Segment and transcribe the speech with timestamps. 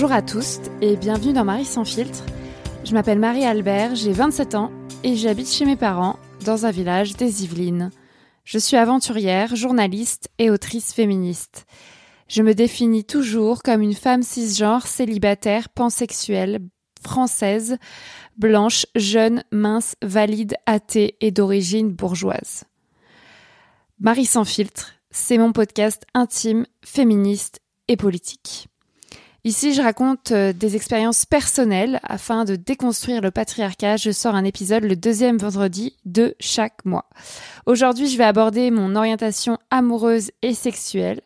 [0.00, 2.22] Bonjour à tous et bienvenue dans Marie sans filtre.
[2.84, 4.70] Je m'appelle Marie Albert, j'ai 27 ans
[5.02, 7.90] et j'habite chez mes parents dans un village des Yvelines.
[8.44, 11.66] Je suis aventurière, journaliste et autrice féministe.
[12.28, 16.60] Je me définis toujours comme une femme cisgenre, célibataire, pansexuelle,
[17.02, 17.76] française,
[18.36, 22.62] blanche, jeune, mince, valide, athée et d'origine bourgeoise.
[23.98, 28.68] Marie sans filtre, c'est mon podcast intime, féministe et politique.
[29.48, 33.96] Ici, je raconte euh, des expériences personnelles afin de déconstruire le patriarcat.
[33.96, 37.06] Je sors un épisode le deuxième vendredi de chaque mois.
[37.64, 41.22] Aujourd'hui, je vais aborder mon orientation amoureuse et sexuelle.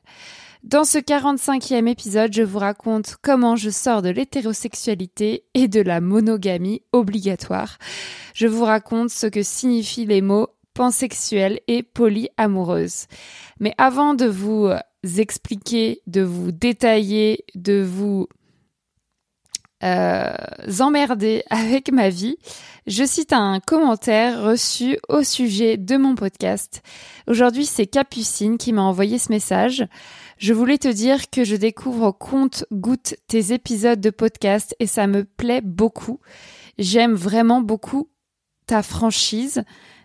[0.63, 6.01] Dans ce 45e épisode, je vous raconte comment je sors de l'hétérosexualité et de la
[6.01, 7.77] monogamie obligatoire.
[8.35, 13.07] Je vous raconte ce que signifient les mots pansexuelle et polyamoureuse.
[13.59, 14.71] Mais avant de vous
[15.17, 18.29] expliquer, de vous détailler, de vous
[19.83, 20.33] euh,
[20.81, 22.37] emmerder avec ma vie,
[22.87, 26.83] je cite un commentaire reçu au sujet de mon podcast.
[27.27, 29.87] Aujourd'hui, c'est Capucine qui m'a envoyé ce message.
[30.39, 34.87] Je voulais te dire que je découvre au compte goutte tes épisodes de podcast et
[34.87, 36.21] ça me plaît beaucoup.
[36.79, 38.09] J'aime vraiment beaucoup
[38.67, 39.65] ta franchise.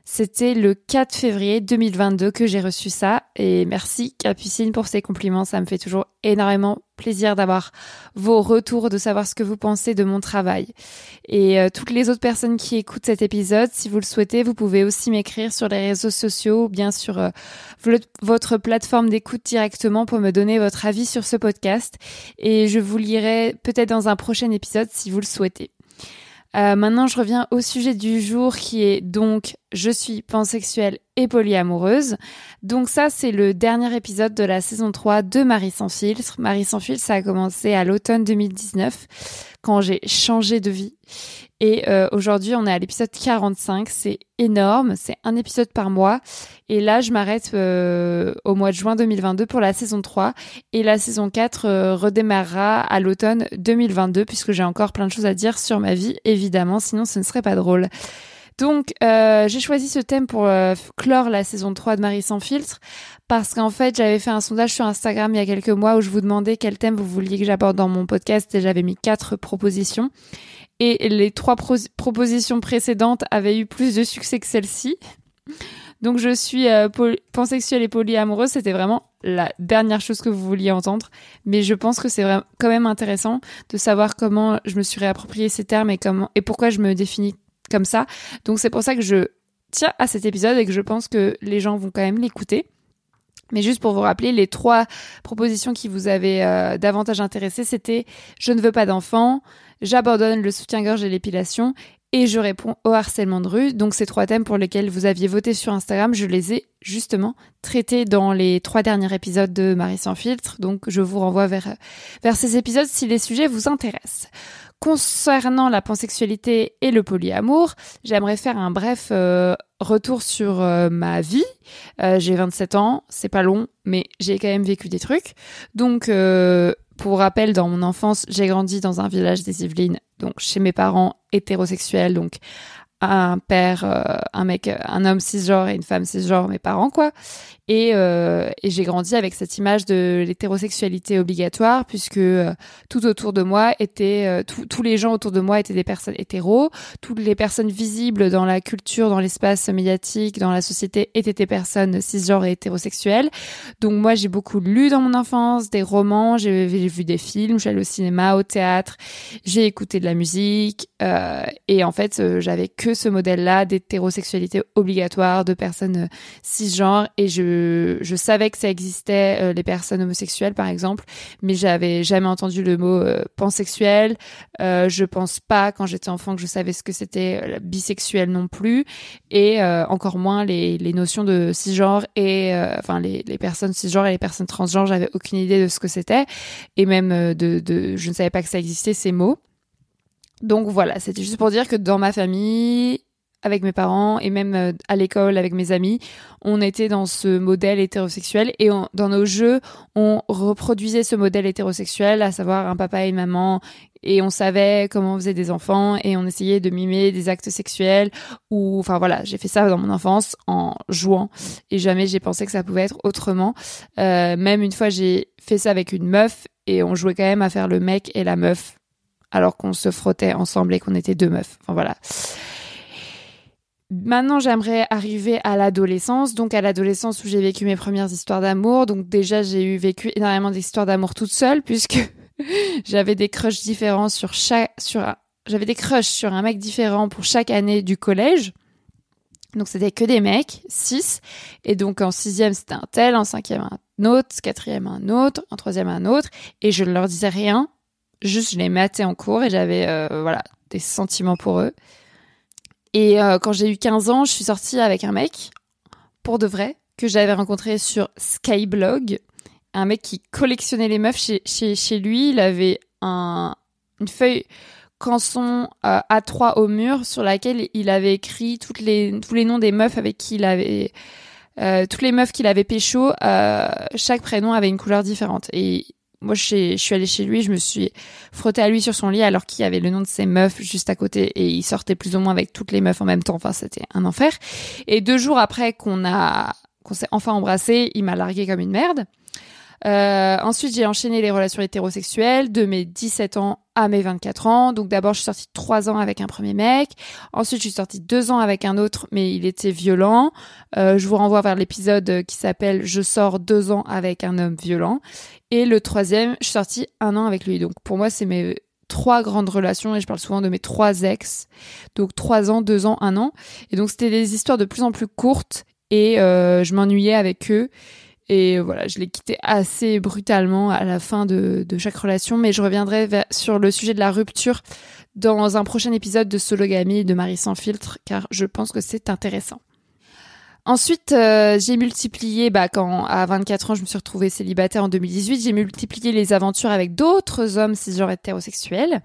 [0.10, 5.44] C'était le 4 février 2022 que j'ai reçu ça et merci Capucine pour ces compliments.
[5.44, 7.74] Ça me fait toujours énormément plaisir d'avoir
[8.16, 10.68] vos retours, de savoir ce que vous pensez de mon travail.
[11.28, 14.54] Et euh, toutes les autres personnes qui écoutent cet épisode, si vous le souhaitez, vous
[14.54, 17.30] pouvez aussi m'écrire sur les réseaux sociaux ou bien sur euh,
[18.22, 21.96] votre plateforme d'écoute directement pour me donner votre avis sur ce podcast.
[22.38, 25.70] Et je vous lirai peut-être dans un prochain épisode si vous le souhaitez.
[26.58, 31.28] Euh, maintenant, je reviens au sujet du jour qui est donc je suis pansexuelle et
[31.28, 32.18] polyamoureuse.
[32.64, 36.36] Donc ça, c'est le dernier épisode de la saison 3 de Marie sans filtre.
[36.40, 39.08] Marie sans filtre, ça a commencé à l'automne 2019
[39.62, 40.97] quand j'ai changé de vie.
[41.60, 43.90] Et euh, aujourd'hui, on est à l'épisode 45.
[43.90, 44.96] C'est énorme.
[44.96, 46.20] C'est un épisode par mois.
[46.70, 50.34] Et là, je m'arrête euh, au mois de juin 2022 pour la saison 3.
[50.74, 55.26] Et la saison 4 euh, redémarrera à l'automne 2022 puisque j'ai encore plein de choses
[55.26, 56.80] à dire sur ma vie, évidemment.
[56.80, 57.88] Sinon, ce ne serait pas drôle.
[58.60, 60.50] Donc, j'ai choisi ce thème pour
[60.96, 62.80] clore la saison 3 de Marie sans filtre
[63.28, 66.02] parce qu'en fait, j'avais fait un sondage sur Instagram il y a quelques mois où
[66.02, 68.96] je vous demandais quel thème vous vouliez que j'aborde dans mon podcast et j'avais mis
[68.96, 70.10] quatre propositions.
[70.80, 74.98] Et les trois propositions précédentes avaient eu plus de succès que celle-ci.
[76.02, 76.90] Donc je suis euh,
[77.32, 81.10] pansexuelle et polyamoureuse, c'était vraiment la dernière chose que vous vouliez entendre,
[81.46, 82.24] mais je pense que c'est
[82.60, 86.42] quand même intéressant de savoir comment je me suis réapproprié ces termes et comment et
[86.42, 87.36] pourquoi je me définis
[87.72, 88.06] comme ça.
[88.46, 89.26] Donc c'est pour ça que je
[89.72, 92.68] tiens à cet épisode et que je pense que les gens vont quand même l'écouter.
[93.52, 94.86] Mais juste pour vous rappeler, les trois
[95.24, 98.06] propositions qui vous avaient euh, davantage intéressé, c'était
[98.40, 99.42] je ne veux pas d'enfant,
[99.82, 101.74] j'abandonne le soutien-gorge et l'épilation
[102.14, 103.74] et je réponds au harcèlement de rue.
[103.74, 107.36] Donc ces trois thèmes pour lesquels vous aviez voté sur Instagram, je les ai justement
[107.62, 110.56] traités dans les trois derniers épisodes de Marie sans filtre.
[110.60, 111.76] Donc je vous renvoie vers,
[112.24, 114.30] vers ces épisodes si les sujets vous intéressent.
[114.80, 117.74] Concernant la pansexualité et le polyamour,
[118.04, 121.46] j'aimerais faire un bref euh, retour sur euh, ma vie.
[122.00, 125.34] Euh, j'ai 27 ans, c'est pas long, mais j'ai quand même vécu des trucs.
[125.74, 126.12] Donc,
[126.98, 130.72] pour rappel, dans mon enfance, j'ai grandi dans un village des Yvelines, donc chez mes
[130.72, 132.34] parents hétérosexuels, donc
[133.02, 133.86] un père,
[134.34, 137.12] un mec, un homme cisgenre et une femme cisgenre, mes parents quoi.
[137.70, 142.54] Et, euh, et j'ai grandi avec cette image de l'hétérosexualité obligatoire, puisque euh,
[142.90, 146.14] tout autour de moi était, euh, tous les gens autour de moi étaient des personnes
[146.18, 146.70] hétéros,
[147.02, 151.46] toutes les personnes visibles dans la culture, dans l'espace médiatique, dans la société étaient des
[151.46, 153.30] personnes cisgenres et hétérosexuelles.
[153.82, 157.82] Donc moi, j'ai beaucoup lu dans mon enfance des romans, j'ai vu des films, j'allais
[157.82, 158.96] au cinéma, au théâtre,
[159.44, 160.90] j'ai écouté de la musique,
[161.68, 166.10] et en fait, j'avais que ce modèle-là d'hétérosexualité obligatoire, de personnes
[166.42, 171.04] cisgenres, et je savais que ça existait euh, les personnes homosexuelles par exemple,
[171.42, 174.18] mais j'avais jamais entendu le mot euh, pansexuel.
[174.62, 178.30] Euh, je pense pas quand j'étais enfant que je savais ce que c'était euh, bisexuel
[178.30, 178.86] non plus,
[179.32, 184.48] et encore moins les, notions de cisgenre et enfin les, personnes cisgenres et les personnes
[184.48, 184.88] transgenres.
[184.88, 186.26] J'avais aucune idée de ce que c'était,
[186.76, 187.62] et même de
[187.96, 189.38] je ne savais pas que ça existait ces mots.
[190.42, 193.00] Donc voilà, c'était juste pour dire que dans ma famille,
[193.44, 196.00] avec mes parents et même euh, à l'école avec mes amis,
[196.42, 199.62] on était dans ce modèle hétérosexuel et dans nos jeux,
[199.96, 203.62] on reproduisait ce modèle hétérosexuel, à savoir un papa et une maman,
[204.04, 207.50] et on savait comment on faisait des enfants et on essayait de mimer des actes
[207.50, 208.12] sexuels
[208.50, 211.30] ou enfin voilà, j'ai fait ça dans mon enfance en jouant
[211.72, 213.54] et jamais j'ai pensé que ça pouvait être autrement.
[214.00, 217.42] Euh, même une fois, j'ai fait ça avec une meuf et on jouait quand même
[217.42, 218.77] à faire le mec et la meuf
[219.32, 221.58] alors qu'on se frottait ensemble et qu'on était deux meufs.
[221.62, 221.96] Enfin voilà.
[223.90, 228.86] Maintenant, j'aimerais arriver à l'adolescence, donc à l'adolescence où j'ai vécu mes premières histoires d'amour.
[228.86, 232.14] Donc déjà, j'ai eu vécu énormément d'histoires d'amour toute seule, puisque
[232.86, 235.16] j'avais des crushs différents sur chaque, sur,
[235.46, 238.52] j'avais des crushs sur un mec différent pour chaque année du collège.
[239.56, 241.22] Donc c'était que des mecs, six.
[241.64, 245.56] Et donc en sixième c'était un tel, en cinquième un autre, quatrième un autre, en
[245.56, 246.30] troisième un autre.
[246.62, 247.70] Et je ne leur disais rien,
[248.22, 251.74] juste je les matais en cours et j'avais euh, voilà des sentiments pour eux.
[252.94, 255.52] Et euh, quand j'ai eu 15 ans, je suis sortie avec un mec,
[256.24, 259.20] pour de vrai, que j'avais rencontré sur Skyblog.
[259.74, 262.30] Un mec qui collectionnait les meufs chez, chez, chez lui.
[262.30, 263.56] Il avait un,
[264.00, 264.46] une feuille
[264.98, 269.60] canson euh, A3 au mur sur laquelle il avait écrit toutes les, tous les noms
[269.60, 270.92] des meufs avec qui il avait...
[271.60, 275.50] Euh, toutes les meufs qu'il avait pécho, euh, chaque prénom avait une couleur différente.
[275.54, 275.88] Et
[276.22, 277.92] moi, je, suis allée chez lui, je me suis
[278.32, 280.60] frottée à lui sur son lit alors qu'il y avait le nom de ses meufs
[280.60, 283.22] juste à côté et il sortait plus ou moins avec toutes les meufs en même
[283.22, 283.36] temps.
[283.36, 284.32] Enfin, c'était un enfer.
[284.88, 288.72] Et deux jours après qu'on a, qu'on s'est enfin embrassé, il m'a largué comme une
[288.72, 289.06] merde.
[289.86, 294.74] Euh, ensuite, j'ai enchaîné les relations hétérosexuelles de mes 17 ans à mes 24 ans.
[294.74, 296.90] Donc d'abord, je suis sortie trois ans avec un premier mec.
[297.32, 300.32] Ensuite, je suis sortie deux ans avec un autre, mais il était violent.
[300.76, 304.56] Euh, je vous renvoie vers l'épisode qui s'appelle Je sors deux ans avec un homme
[304.56, 305.00] violent.
[305.52, 307.60] Et le troisième, je suis sortie un an avec lui.
[307.60, 308.56] Donc pour moi, c'est mes
[308.88, 311.48] trois grandes relations et je parle souvent de mes trois ex.
[311.96, 313.32] Donc trois ans, deux ans, un an.
[313.70, 317.52] Et donc c'était des histoires de plus en plus courtes et euh, je m'ennuyais avec
[317.52, 317.70] eux.
[318.30, 322.62] Et voilà, je l'ai quitté assez brutalement à la fin de, chaque relation, mais je
[322.62, 324.62] reviendrai sur le sujet de la rupture
[325.16, 329.10] dans un prochain épisode de Sologamie de Marie sans filtre, car je pense que c'est
[329.10, 329.62] intéressant.
[330.66, 334.90] Ensuite, euh, j'ai multiplié, bah, quand à 24 ans, je me suis retrouvée célibataire en
[334.90, 339.02] 2018, j'ai multiplié les aventures avec d'autres hommes cisgenres hétérosexuels,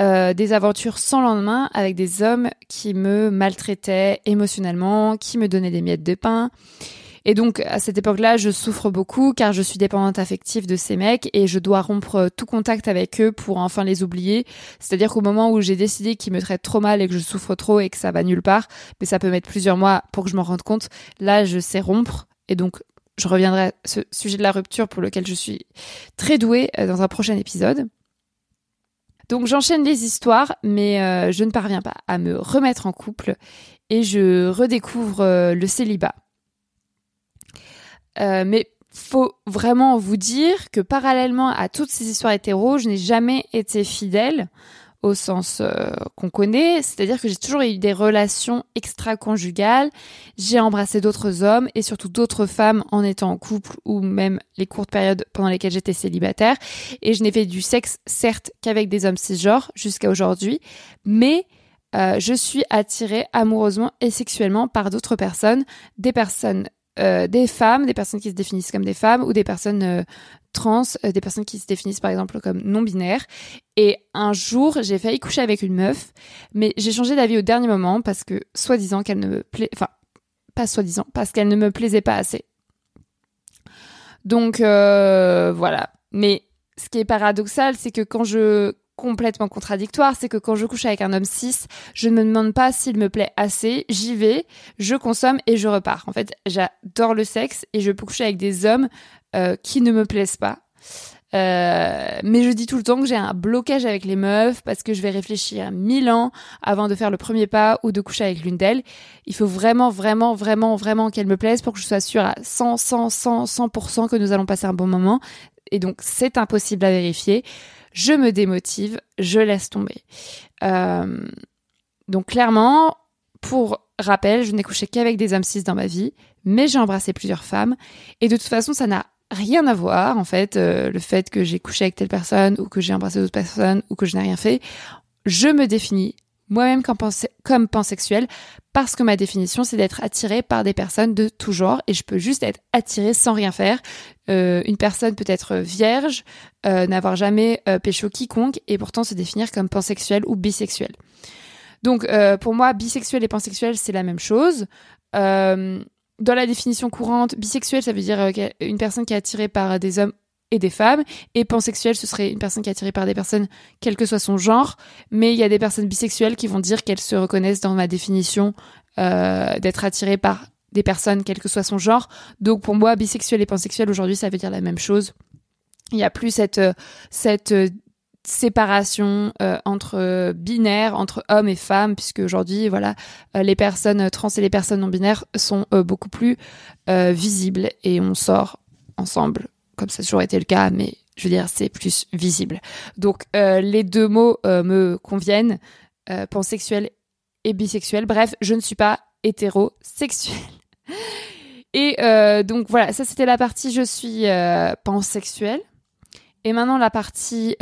[0.00, 5.70] euh, des aventures sans lendemain avec des hommes qui me maltraitaient émotionnellement, qui me donnaient
[5.70, 6.50] des miettes de pain,
[7.28, 10.96] et donc, à cette époque-là, je souffre beaucoup car je suis dépendante affective de ces
[10.96, 14.46] mecs et je dois rompre tout contact avec eux pour enfin les oublier.
[14.80, 17.54] C'est-à-dire qu'au moment où j'ai décidé qu'ils me traitent trop mal et que je souffre
[17.54, 18.66] trop et que ça va nulle part,
[18.98, 20.88] mais ça peut mettre plusieurs mois pour que je m'en rende compte,
[21.20, 22.28] là, je sais rompre.
[22.48, 22.78] Et donc,
[23.18, 25.66] je reviendrai à ce sujet de la rupture pour lequel je suis
[26.16, 27.90] très douée euh, dans un prochain épisode.
[29.28, 33.34] Donc j'enchaîne les histoires, mais euh, je ne parviens pas à me remettre en couple
[33.90, 36.14] et je redécouvre euh, le célibat.
[38.20, 42.96] Euh, mais faut vraiment vous dire que parallèlement à toutes ces histoires hétéro, je n'ai
[42.96, 44.48] jamais été fidèle
[45.02, 49.90] au sens euh, qu'on connaît, c'est-à-dire que j'ai toujours eu des relations extra-conjugales,
[50.36, 54.66] j'ai embrassé d'autres hommes et surtout d'autres femmes en étant en couple ou même les
[54.66, 56.56] courtes périodes pendant lesquelles j'étais célibataire.
[57.00, 60.60] Et je n'ai fait du sexe certes qu'avec des hommes cisgenres jusqu'à aujourd'hui,
[61.04, 61.46] mais
[61.94, 65.64] euh, je suis attirée amoureusement et sexuellement par d'autres personnes,
[65.96, 69.82] des personnes des femmes, des personnes qui se définissent comme des femmes ou des personnes
[69.82, 70.02] euh,
[70.52, 73.24] trans, euh, des personnes qui se définissent par exemple comme non binaires.
[73.76, 76.12] Et un jour, j'ai failli coucher avec une meuf,
[76.54, 79.88] mais j'ai changé d'avis au dernier moment parce que soi-disant qu'elle ne me plaît, enfin
[80.54, 82.44] pas soi-disant, parce qu'elle ne me plaisait pas assez.
[84.24, 85.90] Donc voilà.
[86.10, 86.42] Mais
[86.76, 90.84] ce qui est paradoxal, c'est que quand je complètement contradictoire, c'est que quand je couche
[90.84, 94.44] avec un homme cis, je ne me demande pas s'il me plaît assez, j'y vais,
[94.78, 96.04] je consomme et je repars.
[96.08, 98.88] En fait, j'adore le sexe et je peux coucher avec des hommes
[99.36, 100.58] euh, qui ne me plaisent pas.
[101.34, 104.82] Euh, mais je dis tout le temps que j'ai un blocage avec les meufs parce
[104.82, 108.24] que je vais réfléchir mille ans avant de faire le premier pas ou de coucher
[108.24, 108.82] avec l'une d'elles.
[109.26, 112.34] Il faut vraiment, vraiment, vraiment, vraiment qu'elle me plaise pour que je sois sûre à
[112.42, 115.20] 100, 100, 100, 100% que nous allons passer un bon moment.
[115.70, 117.44] Et donc, c'est impossible à vérifier
[117.98, 120.04] je me démotive, je laisse tomber.
[120.62, 121.26] Euh,
[122.06, 122.96] donc clairement,
[123.40, 126.12] pour rappel, je n'ai couché qu'avec des hommes cis dans ma vie,
[126.44, 127.74] mais j'ai embrassé plusieurs femmes.
[128.20, 131.42] Et de toute façon, ça n'a rien à voir, en fait, euh, le fait que
[131.42, 134.22] j'ai couché avec telle personne ou que j'ai embrassé d'autres personnes ou que je n'ai
[134.22, 134.60] rien fait.
[135.26, 136.14] Je me définis
[136.48, 138.26] moi-même comme, pansexuel
[138.72, 142.02] parce que ma définition c'est d'être attiré par des personnes de tout genre et je
[142.02, 143.80] peux juste être attiré sans rien faire.
[144.30, 146.24] Euh, une personne peut être vierge,
[146.66, 150.92] euh, n'avoir jamais euh, pécho quiconque et pourtant se définir comme pansexuel ou bisexuel.
[151.82, 152.08] Donc
[152.40, 154.66] pour moi, bisexuel et pansexuel, c'est la même chose.
[155.12, 155.84] dans
[156.18, 160.12] la définition courante, bisexuel, ça veut dire une personne qui est attirée par des hommes
[160.50, 161.02] et des femmes.
[161.34, 163.48] Et pansexuel, ce serait une personne qui est attirée par des personnes,
[163.80, 164.76] quel que soit son genre.
[165.10, 167.86] Mais il y a des personnes bisexuelles qui vont dire qu'elles se reconnaissent dans ma
[167.86, 168.54] définition
[168.98, 172.08] euh, d'être attirée par des personnes, quel que soit son genre.
[172.40, 175.14] Donc pour moi, bisexuel et pansexuel, aujourd'hui, ça veut dire la même chose.
[175.92, 176.74] Il n'y a plus cette, euh,
[177.10, 177.68] cette euh,
[178.24, 179.32] séparation
[179.64, 182.94] entre binaires, entre hommes et femmes, puisque aujourd'hui, voilà,
[183.34, 186.36] les personnes trans et les personnes non binaires sont beaucoup plus
[186.86, 188.60] visibles et on sort
[188.98, 189.48] ensemble
[189.78, 192.60] comme ça a toujours été le cas, mais je veux dire, c'est plus visible.
[192.96, 195.58] Donc, euh, les deux mots euh, me conviennent,
[196.10, 196.90] euh, pansexuel
[197.44, 198.06] et bisexuel.
[198.06, 200.36] Bref, je ne suis pas hétérosexuelle.
[201.74, 201.96] Et
[202.44, 204.24] donc, voilà, ça c'était la partie je suis
[204.84, 205.60] pansexuelle.
[206.42, 207.56] Et maintenant, la partie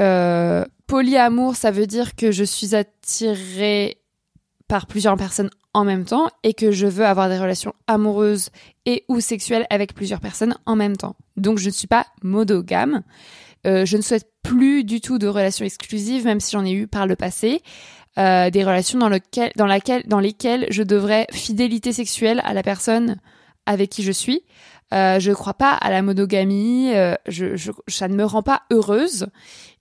[0.86, 4.00] polyamour, ça veut dire que je suis attirée
[4.68, 8.48] par plusieurs personnes en même temps et que je veux avoir des relations amoureuses
[8.86, 11.16] et ou sexuelles avec plusieurs personnes en même temps.
[11.36, 13.02] Donc je ne suis pas monogame.
[13.66, 16.86] Euh, je ne souhaite plus du tout de relations exclusives, même si j'en ai eu
[16.86, 17.60] par le passé.
[18.18, 23.16] Euh, des relations dans, dans, lesquelles je devrais fidélité sexuelle à la personne
[23.66, 24.44] avec qui je suis.
[24.94, 26.90] Euh, je ne crois pas à la monogamie,
[27.26, 29.26] ça ne me rend pas heureuse.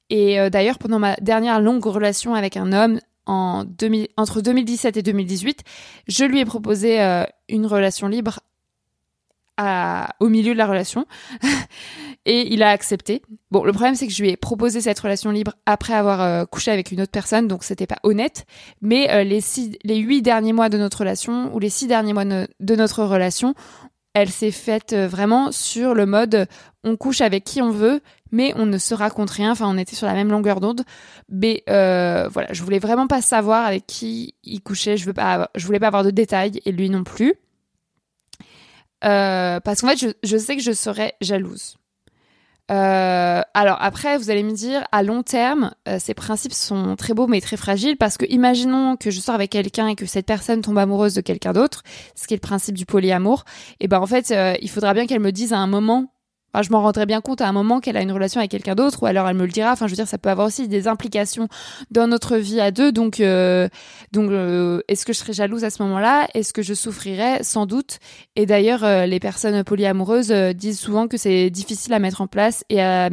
[0.10, 5.02] Et d'ailleurs, pendant ma dernière longue relation avec un homme, en 2000, entre 2017 et
[5.02, 5.64] 2018,
[6.08, 7.00] je lui ai proposé
[7.50, 8.40] une relation libre
[10.20, 11.06] au milieu de la relation
[12.26, 13.22] et il a accepté.
[13.52, 16.46] Bon, le problème c'est que je lui ai proposé cette relation libre après avoir euh,
[16.46, 18.46] couché avec une autre personne, donc c'était pas honnête.
[18.82, 22.14] Mais euh, les six, les huit derniers mois de notre relation ou les six derniers
[22.14, 23.56] mois de notre relation,
[24.16, 26.48] elle s'est faite euh, vraiment sur le mode
[26.84, 29.52] on couche avec qui on veut, mais on ne se raconte rien.
[29.52, 30.84] Enfin, on était sur la même longueur d'onde.
[31.30, 34.96] Mais voilà, je voulais vraiment pas savoir avec qui il couchait.
[34.96, 37.36] Je veux pas, je voulais pas avoir de détails et lui non plus.
[39.04, 41.78] Euh, parce qu'en fait, je, sais que je serais jalouse.
[42.72, 47.14] Euh, alors après, vous allez me dire, à long terme, euh, ces principes sont très
[47.14, 50.26] beaux mais très fragiles parce que imaginons que je sors avec quelqu'un et que cette
[50.26, 51.84] personne tombe amoureuse de quelqu'un d'autre,
[52.16, 53.46] ce qui est le principe du polyamour,
[53.80, 56.15] et ben en fait, il faudra bien qu'elle me dise à un moment
[56.62, 59.04] je m'en rendrai bien compte à un moment qu'elle a une relation avec quelqu'un d'autre,
[59.04, 59.72] ou alors elle me le dira.
[59.72, 61.48] Enfin, je veux dire, ça peut avoir aussi des implications
[61.92, 62.92] dans notre vie à deux.
[62.92, 63.68] Donc, euh,
[64.12, 66.28] donc, euh, est-ce que je serais jalouse à ce moment-là?
[66.34, 67.44] Est-ce que je souffrirais?
[67.44, 68.00] Sans doute.
[68.36, 72.64] Et d'ailleurs, euh, les personnes polyamoureuses disent souvent que c'est difficile à mettre en place
[72.70, 73.10] et à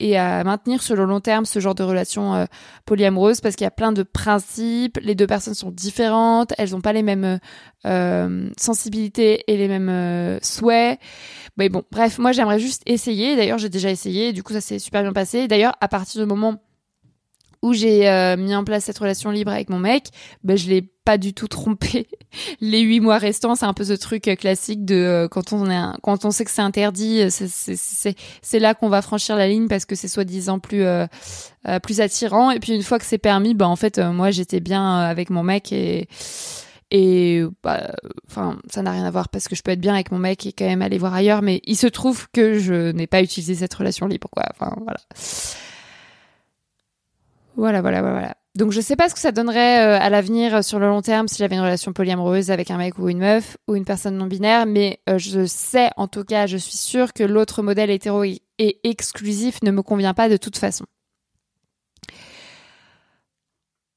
[0.00, 2.46] et à maintenir sur le long terme ce genre de relation
[2.84, 4.98] polyamoureuse parce qu'il y a plein de principes.
[5.02, 7.38] Les deux personnes sont différentes, elles n'ont pas les mêmes
[8.56, 10.98] sensibilités et les mêmes souhaits.
[11.56, 13.36] Mais bon, bref, moi j'aimerais juste essayer.
[13.36, 14.32] D'ailleurs, j'ai déjà essayé.
[14.32, 15.46] Du coup, ça s'est super bien passé.
[15.48, 16.60] D'ailleurs, à partir du moment
[17.64, 20.08] où j'ai euh, mis en place cette relation libre avec mon mec,
[20.42, 22.06] ben, je l'ai pas du tout trompé.
[22.60, 25.70] Les huit mois restants, c'est un peu ce truc euh, classique de euh, quand on
[25.70, 29.86] est quand on sait que c'est interdit, c'est là qu'on va franchir la ligne parce
[29.86, 30.84] que c'est soi-disant plus
[31.82, 32.50] plus attirant.
[32.50, 35.42] Et puis une fois que c'est permis, ben en fait moi j'étais bien avec mon
[35.42, 36.06] mec et
[36.90, 37.94] et bah,
[38.28, 40.46] enfin, ça n'a rien à voir parce que je peux être bien avec mon mec
[40.46, 43.54] et quand même aller voir ailleurs, mais il se trouve que je n'ai pas utilisé
[43.54, 44.44] cette relation libre, quoi.
[44.52, 44.98] Enfin, voilà.
[47.56, 48.36] Voilà, voilà, voilà.
[48.56, 51.02] Donc je sais pas ce que ça donnerait euh, à l'avenir euh, sur le long
[51.02, 54.16] terme si j'avais une relation polyamoureuse avec un mec ou une meuf ou une personne
[54.16, 57.90] non binaire, mais euh, je sais en tout cas, je suis sûre que l'autre modèle
[57.90, 58.40] hétéro et
[58.84, 60.84] exclusif ne me convient pas de toute façon.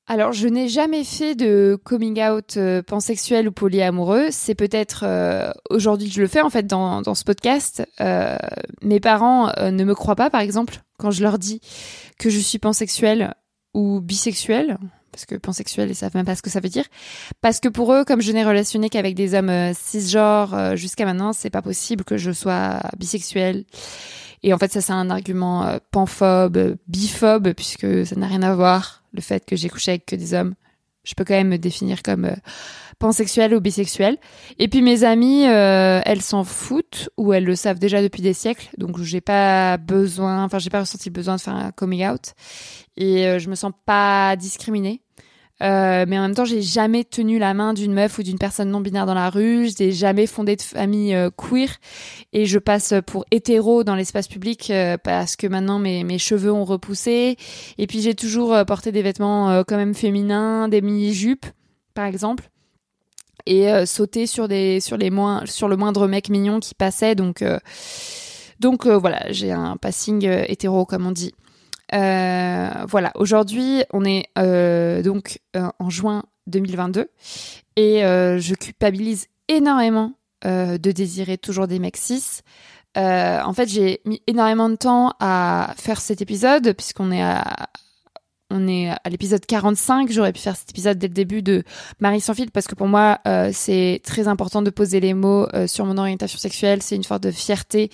[0.10, 4.28] Alors, je n'ai jamais fait de coming out euh, pansexuel ou polyamoureux.
[4.32, 7.86] C'est peut-être euh, aujourd'hui que je le fais en fait dans, dans ce podcast.
[8.00, 8.38] Euh,
[8.82, 11.60] mes parents ne me croient pas, par exemple, quand je leur dis
[12.18, 13.36] que je suis pansexuel
[13.74, 14.78] ou bisexuel,
[15.12, 16.86] parce que pansexuel, ils savent même pas ce que ça veut dire.
[17.42, 21.50] Parce que pour eux, comme je n'ai relationné qu'avec des hommes cisgenres jusqu'à maintenant, c'est
[21.50, 23.66] pas possible que je sois bisexuel.
[24.42, 29.04] Et en fait, ça c'est un argument panphobe, biphobe, puisque ça n'a rien à voir
[29.18, 30.56] le fait que j'ai couché avec que des hommes.
[31.04, 32.36] Je peux quand même me définir comme euh,
[33.00, 34.18] pansexuelle ou bisexuelle.
[34.60, 38.34] Et puis mes amies, euh, elles s'en foutent ou elles le savent déjà depuis des
[38.34, 42.06] siècles, donc j'ai pas besoin, enfin j'ai pas ressenti le besoin de faire un coming
[42.08, 42.34] out
[42.98, 45.02] et euh, je me sens pas discriminée.
[45.64, 48.70] Euh, mais en même temps, j'ai jamais tenu la main d'une meuf ou d'une personne
[48.70, 49.70] non binaire dans la rue.
[49.76, 51.70] J'ai jamais fondé de famille euh, queer
[52.34, 56.52] et je passe pour hétéro dans l'espace public euh, parce que maintenant mes, mes cheveux
[56.52, 57.38] ont repoussé.
[57.78, 61.46] Et puis j'ai toujours porté des vêtements quand même féminins, des mini jupes
[61.94, 62.50] par exemple,
[63.48, 67.16] et sauté sur des sur les moins sur le moindre mec mignon qui passait.
[67.16, 67.44] Donc
[68.60, 71.34] donc voilà, j'ai un passing hétéro comme on dit.
[71.94, 77.10] Euh, voilà, aujourd'hui, on est euh, donc euh, en juin 2022
[77.75, 80.13] et je culpabilise énormément
[80.44, 82.41] de désirer toujours des mecs cis.
[82.96, 87.70] en fait, j'ai mis énormément de temps à faire cet épisode puisqu'on est à,
[88.50, 90.12] on est à l'épisode 45.
[90.12, 91.63] J'aurais pu faire cet épisode dès le début de
[92.00, 95.48] Marie sans fil parce que pour moi, euh, c'est très important de poser les mots
[95.54, 96.82] euh, sur mon orientation sexuelle.
[96.82, 97.89] C'est une forme de fierté.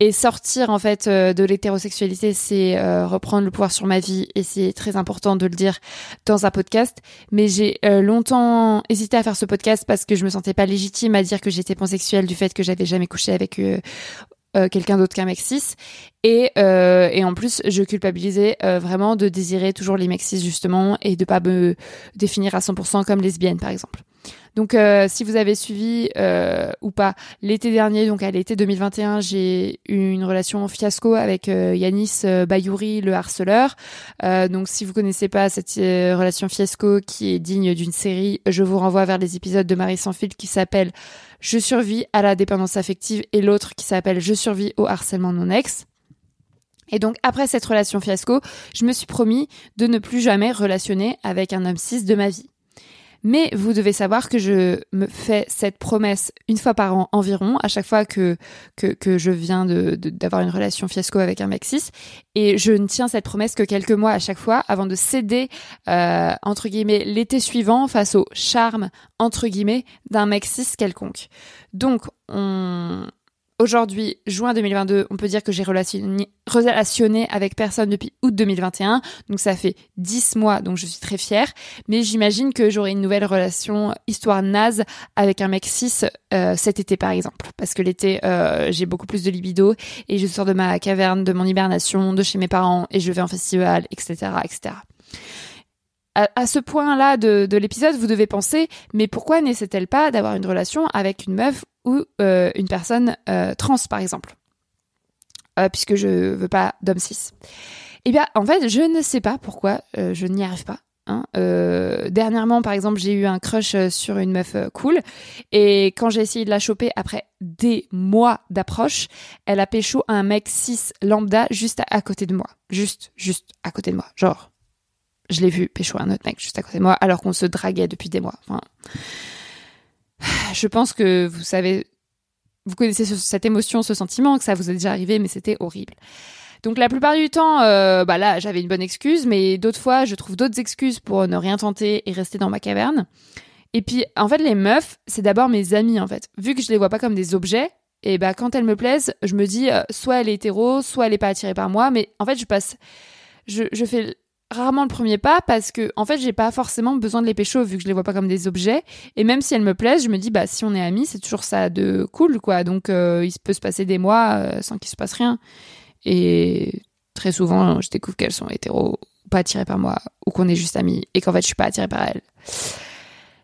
[0.00, 2.74] Et sortir, en fait, euh, de l'hétérosexualité, c'est
[3.04, 4.28] reprendre le pouvoir sur ma vie.
[4.34, 5.78] Et c'est très important de le dire
[6.26, 6.98] dans un podcast.
[7.30, 11.14] Mais j'ai longtemps hésité à faire ce podcast parce que je me sentais pas légitime
[11.14, 13.60] à dire que j'étais pansexuelle du fait que j'avais jamais couché avec
[14.56, 15.40] euh, quelqu'un d'autre qu'un mec.
[16.22, 20.96] Et, euh, et en plus, je culpabilisais euh, vraiment de désirer toujours les mecs justement,
[21.02, 21.74] et de pas me
[22.16, 24.02] définir à 100% comme lesbienne, par exemple.
[24.54, 29.20] Donc, euh, si vous avez suivi euh, ou pas, l'été dernier, donc à l'été 2021,
[29.20, 33.76] j'ai eu une relation fiasco avec euh, Yanis Bayouri, le harceleur.
[34.22, 38.78] donc, si vous connaissez pas cette relation fiasco qui est digne d'une série, je vous
[38.78, 40.92] renvoie vers les épisodes de Marie sans fil qui s'appelle
[41.40, 45.50] Je survis à la dépendance affective et l'autre qui s'appelle Je survis au harcèlement non
[45.50, 45.86] ex.
[46.90, 48.40] Et donc après cette relation fiasco,
[48.74, 52.28] je me suis promis de ne plus jamais relationner avec un homme cis de ma
[52.28, 52.48] vie.
[53.24, 57.56] Mais vous devez savoir que je me fais cette promesse une fois par an environ,
[57.62, 58.36] à chaque fois que,
[58.80, 61.90] je viens d'avoir d'avoir une relation fiasco avec un mec cis.
[62.34, 65.48] Et je ne tiens cette promesse que quelques mois à chaque fois avant de céder,
[65.88, 71.28] euh, entre guillemets, l'été suivant face au charme, entre guillemets, d'un mec cis quelconque.
[71.72, 73.06] Donc, on,
[73.60, 79.00] Aujourd'hui, juin 2022, on peut dire que j'ai relationné, avec personne depuis août 2021.
[79.28, 81.46] Donc ça fait 10 mois, donc je suis très fière.
[81.86, 84.82] Mais j'imagine que j'aurai une nouvelle relation, histoire naze,
[85.14, 87.46] avec un mec cis euh, cet été par exemple.
[87.56, 89.76] Parce que l'été, euh, j'ai beaucoup plus de libido
[90.08, 93.12] et je sors de ma caverne, de mon hibernation, de chez mes parents et je
[93.12, 94.32] vais en festival, etc.
[94.42, 94.74] etc
[96.14, 100.46] à, ce point-là de, de l'épisode, vous devez penser, mais pourquoi n'essaie-t-elle pas d'avoir une
[100.46, 104.36] relation avec une meuf ou euh, une personne euh, trans, par exemple?
[105.58, 107.30] Euh, Puisque je veux pas d'homme cis.
[108.04, 110.78] Eh bien, en fait, je ne sais pas pourquoi je n'y arrive pas.
[111.06, 111.24] Hein.
[112.10, 115.00] dernièrement, par exemple, j'ai eu un crush sur une meuf cool,
[115.52, 119.08] et quand j'ai essayé de la choper après des mois d'approche,
[119.46, 122.46] elle a pécho un mec cis lambda juste à côté de moi.
[122.70, 124.06] Juste, juste à côté de moi.
[124.16, 124.50] Genre,
[125.30, 127.46] je l'ai vu pécho un autre mec juste à côté de moi, alors qu'on se
[127.46, 128.38] draguait depuis des mois.
[130.52, 131.86] Je pense que vous savez,
[132.66, 135.94] vous connaissez cette émotion, ce sentiment, que ça vous est déjà arrivé, mais c'était horrible.
[136.62, 140.06] Donc la plupart du temps, euh, bah là, j'avais une bonne excuse, mais d'autres fois,
[140.06, 143.06] je trouve d'autres excuses pour ne rien tenter et rester dans ma caverne.
[143.74, 146.28] Et puis, en fait, les meufs, c'est d'abord mes amies, en fait.
[146.38, 147.70] Vu que je les vois pas comme des objets,
[148.02, 151.06] et bah quand elles me plaisent, je me dis, euh, soit elle est hétéro, soit
[151.06, 152.76] elle est pas attirée par moi, mais en fait, je passe,
[153.46, 154.16] je, je fais
[154.54, 157.62] rarement le premier pas parce que en fait j'ai pas forcément besoin de les pécho
[157.64, 158.82] vu que je les vois pas comme des objets.
[159.16, 161.18] Et même si elles me plaisent je me dis bah si on est amis c'est
[161.18, 162.64] toujours ça de cool quoi.
[162.64, 165.38] Donc euh, il peut se passer des mois euh, sans qu'il se passe rien.
[166.04, 166.82] Et
[167.14, 170.56] très souvent je découvre qu'elles sont hétéro ou pas attirées par moi ou qu'on est
[170.56, 172.22] juste amis et qu'en fait je suis pas attirée par elles.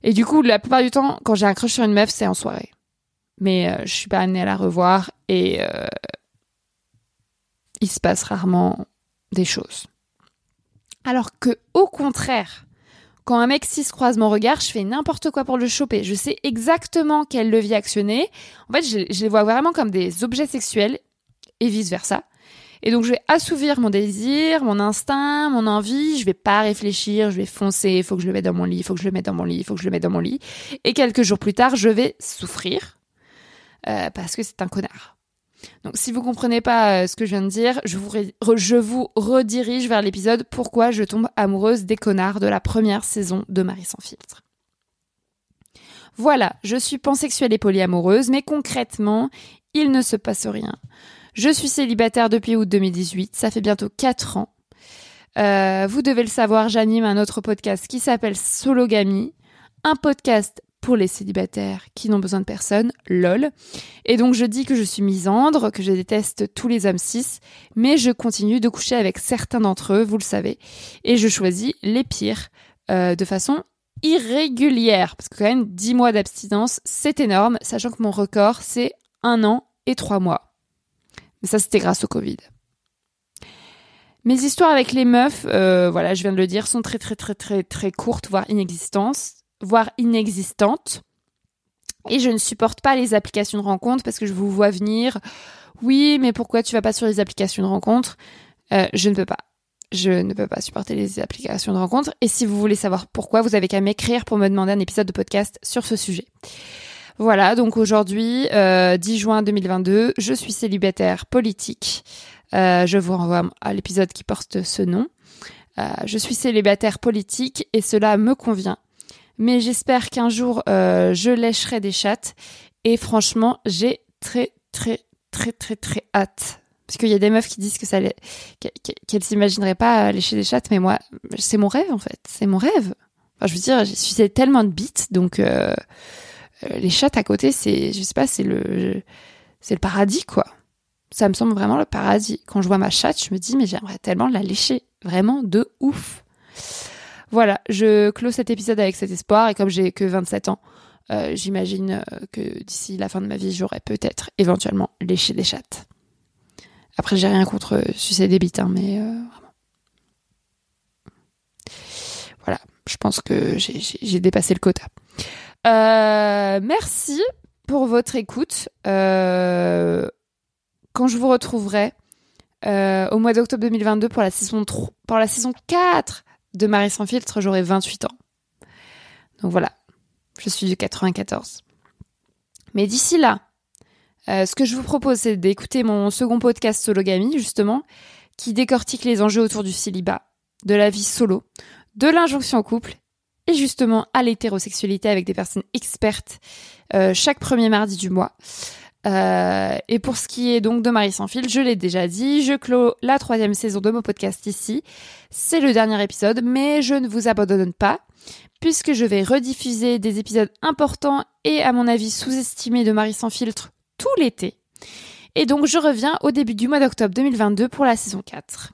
[0.02, 2.26] Et du coup la plupart du temps quand j'ai un crush sur une meuf c'est
[2.26, 2.70] en soirée.
[3.40, 5.60] Mais euh, je suis pas amenée à la revoir et
[7.80, 8.86] il se passe rarement
[9.32, 9.86] des choses
[11.04, 12.66] alors que, au contraire,
[13.24, 16.04] quand un mec cis croise mon regard, je fais n'importe quoi pour le choper.
[16.04, 18.28] Je sais exactement quel levier actionner.
[18.68, 20.98] En fait, je, les vois vraiment comme des objets sexuels
[21.60, 22.24] et vice versa.
[22.82, 26.18] Et donc, je vais assouvir mon désir, mon instinct, mon envie.
[26.18, 27.90] Je vais pas réfléchir, je vais foncer.
[27.90, 29.26] Il faut que je le mette dans mon lit, il faut que je le mette
[29.26, 30.40] dans mon lit, il faut que je le mette dans mon lit.
[30.84, 32.98] Et quelques jours plus tard, je vais souffrir
[33.86, 35.19] euh, parce que c'est un connard.
[35.84, 38.10] Donc si vous comprenez pas euh, ce que je viens de dire, je vous,
[38.56, 43.44] je vous redirige vers l'épisode Pourquoi je tombe amoureuse des connards de la première saison
[43.48, 44.42] de Marie sans filtre.
[46.16, 49.30] Voilà, je suis pansexuelle et polyamoureuse, mais concrètement,
[49.74, 50.74] il ne se passe rien.
[51.34, 54.54] Je suis célibataire depuis août 2018, ça fait bientôt 4 ans.
[55.38, 59.32] Euh, vous devez le savoir, j'anime un autre podcast qui s'appelle Sologamy,
[59.84, 63.50] un podcast pour les célibataires qui n'ont besoin de personne, lol.
[64.04, 67.40] Et donc je dis que je suis misandre, que je déteste tous les hommes cis,
[67.76, 70.58] mais je continue de coucher avec certains d'entre eux, vous le savez,
[71.04, 72.48] et je choisis les pires
[72.90, 73.62] euh, de façon
[74.02, 78.92] irrégulière, parce que quand même 10 mois d'abstinence, c'est énorme, sachant que mon record c'est
[79.22, 80.54] un an et trois mois.
[81.42, 82.36] Mais ça c'était grâce au Covid.
[84.24, 87.16] Mes histoires avec les meufs, euh, voilà, je viens de le dire, sont très très
[87.16, 91.02] très très très courtes, voire inexistantes voire inexistante.
[92.08, 95.18] Et je ne supporte pas les applications de rencontre parce que je vous vois venir.
[95.82, 98.16] Oui, mais pourquoi tu vas pas sur les applications de rencontre
[98.72, 99.38] euh, Je ne peux pas.
[99.92, 102.14] je ne peux pas supporter les applications de rencontres.
[102.20, 105.06] Et si vous voulez savoir pourquoi, vous avez qu'à m'écrire pour me demander un épisode
[105.06, 106.26] de podcast sur ce sujet.
[107.18, 112.02] Voilà, donc aujourd'hui, 10 juin 2022, je suis célibataire politique.
[112.52, 115.06] je vous renvoie à l'épisode qui porte ce nom.
[116.06, 118.78] je suis célibataire politique et cela me convient.
[119.40, 122.36] Mais j'espère qu'un jour, je lècherai des chattes.
[122.84, 125.00] Et franchement, j'ai très, très,
[125.32, 128.00] très, très, très hâte parce qu'il y a des meufs qui disent que ça
[129.06, 130.98] qu'elles s'imagineraient pas lécher des chattes, mais moi,
[131.38, 132.18] c'est mon rêve en fait.
[132.28, 132.94] C'est mon rêve.
[133.36, 135.72] Enfin, je veux dire, j'ai sucé tellement de bites, donc euh,
[136.64, 139.04] euh, les chattes à côté, c'est, je sais c'est le,
[139.60, 140.44] c'est le paradis quoi.
[141.12, 142.42] Ça me semble vraiment le paradis.
[142.44, 145.70] Quand je vois ma chatte, je me dis mais j'aimerais tellement la lécher, vraiment de
[145.78, 146.24] ouf.
[147.30, 150.60] Voilà, je clôt cet épisode avec cet espoir et comme j'ai que 27 ans,
[151.10, 155.86] euh, j'imagine que d'ici la fin de ma vie, j'aurai peut-être éventuellement léché des chattes.
[157.00, 159.22] Après, j'ai rien contre sucer des bites, hein, mais euh,
[162.44, 164.84] voilà, je pense que j'ai dépassé le quota.
[165.66, 167.22] Euh, merci
[167.66, 168.68] pour votre écoute.
[168.86, 170.08] Euh,
[170.92, 171.94] quand je vous retrouverai
[172.66, 177.06] au mois d'octobre 2022 pour la saison 3, pour la saison 4 de Marie sans
[177.06, 178.18] filtre, j'aurai 28 ans.
[179.42, 179.72] Donc voilà,
[180.38, 181.62] je suis du 94.
[182.74, 183.40] Mais d'ici là,
[184.28, 187.82] euh, ce que je vous propose, c'est d'écouter mon second podcast Sologamy, justement,
[188.36, 190.22] qui décortique les enjeux autour du célibat,
[190.64, 191.42] de la vie solo,
[191.96, 192.96] de l'injonction au couple
[193.46, 196.40] et justement à l'hétérosexualité avec des personnes expertes
[196.94, 198.32] euh, chaque premier mardi du mois.
[199.06, 202.42] Euh, et pour ce qui est donc de Marie sans fil, je l'ai déjà dit,
[202.42, 204.82] je clôt la troisième saison de mon podcast ici.
[205.30, 208.00] C'est le dernier épisode, mais je ne vous abandonne pas,
[208.60, 213.30] puisque je vais rediffuser des épisodes importants et à mon avis sous-estimés de Marie sans
[213.30, 214.58] filtre tout l'été.
[215.34, 218.72] Et donc je reviens au début du mois d'octobre 2022 pour la saison 4.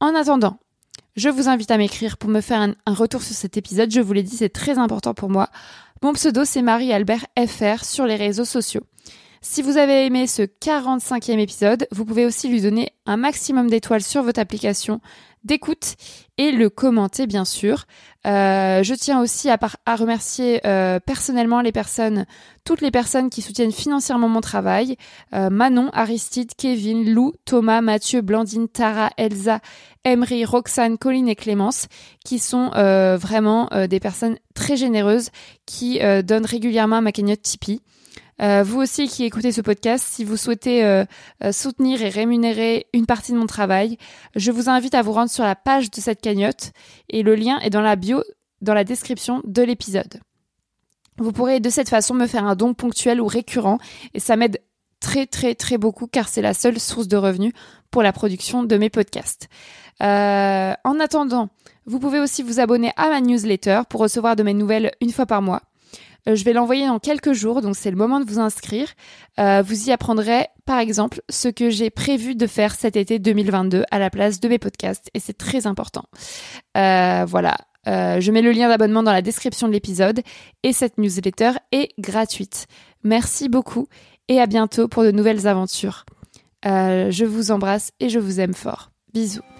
[0.00, 0.58] En attendant,
[1.16, 3.90] je vous invite à m'écrire pour me faire un, retour sur cet épisode.
[3.90, 5.48] Je vous l'ai dit, c'est très important pour moi.
[6.02, 8.82] Mon pseudo, c'est Marie-Albert FR sur les réseaux sociaux.
[9.42, 14.02] Si vous avez aimé ce 45e épisode, vous pouvez aussi lui donner un maximum d'étoiles
[14.02, 15.00] sur votre application
[15.44, 15.94] d'écoute
[16.36, 17.86] et le commenter bien sûr.
[18.26, 19.56] Euh, je tiens aussi à,
[19.96, 21.62] remercier euh, personnellement
[22.66, 24.96] toutes les personnes qui soutiennent financièrement mon travail.
[25.32, 29.60] Euh, Manon, Aristide, Kevin, Lou, Thomas, Mathieu, Blandine, Tara, Elsa,
[30.04, 31.86] Emery, Roxane, Colline et Clémence,
[32.26, 32.68] qui sont
[33.16, 35.30] vraiment des personnes très généreuses
[35.64, 37.80] qui donnent régulièrement ma cagnotte Tipeee.
[38.40, 41.04] Euh, vous aussi qui écoutez ce podcast, si vous souhaitez euh,
[41.44, 43.98] euh, soutenir et rémunérer une partie de mon travail,
[44.34, 46.72] je vous invite à vous rendre sur la page de cette cagnotte
[47.10, 48.22] et le lien est dans la bio,
[48.62, 50.20] dans la description de l'épisode.
[51.18, 53.78] Vous pourrez de cette façon me faire un don ponctuel ou récurrent
[54.14, 54.62] et ça m'aide
[55.00, 57.52] très très très beaucoup car c'est la seule source de revenus
[57.90, 59.48] pour la production de mes podcasts.
[60.00, 61.50] en attendant,
[61.84, 65.26] vous pouvez aussi vous abonner à ma newsletter pour recevoir de mes nouvelles une fois
[65.26, 65.62] par mois.
[66.28, 68.88] Euh, je vais l'envoyer dans quelques jours, donc c'est le moment de vous inscrire.
[69.38, 73.84] Euh, vous y apprendrez, par exemple, ce que j'ai prévu de faire cet été 2022
[73.90, 76.04] à la place de mes podcasts, et c'est très important.
[76.76, 77.56] Euh, voilà.
[77.86, 80.20] je mets le lien d'abonnement dans la description de l'épisode
[80.62, 82.66] et cette newsletter est gratuite.
[83.02, 83.86] Merci beaucoup
[84.28, 86.04] et à bientôt pour de nouvelles aventures.
[86.64, 88.90] je vous embrasse et je vous aime fort.
[89.12, 89.59] Bisous.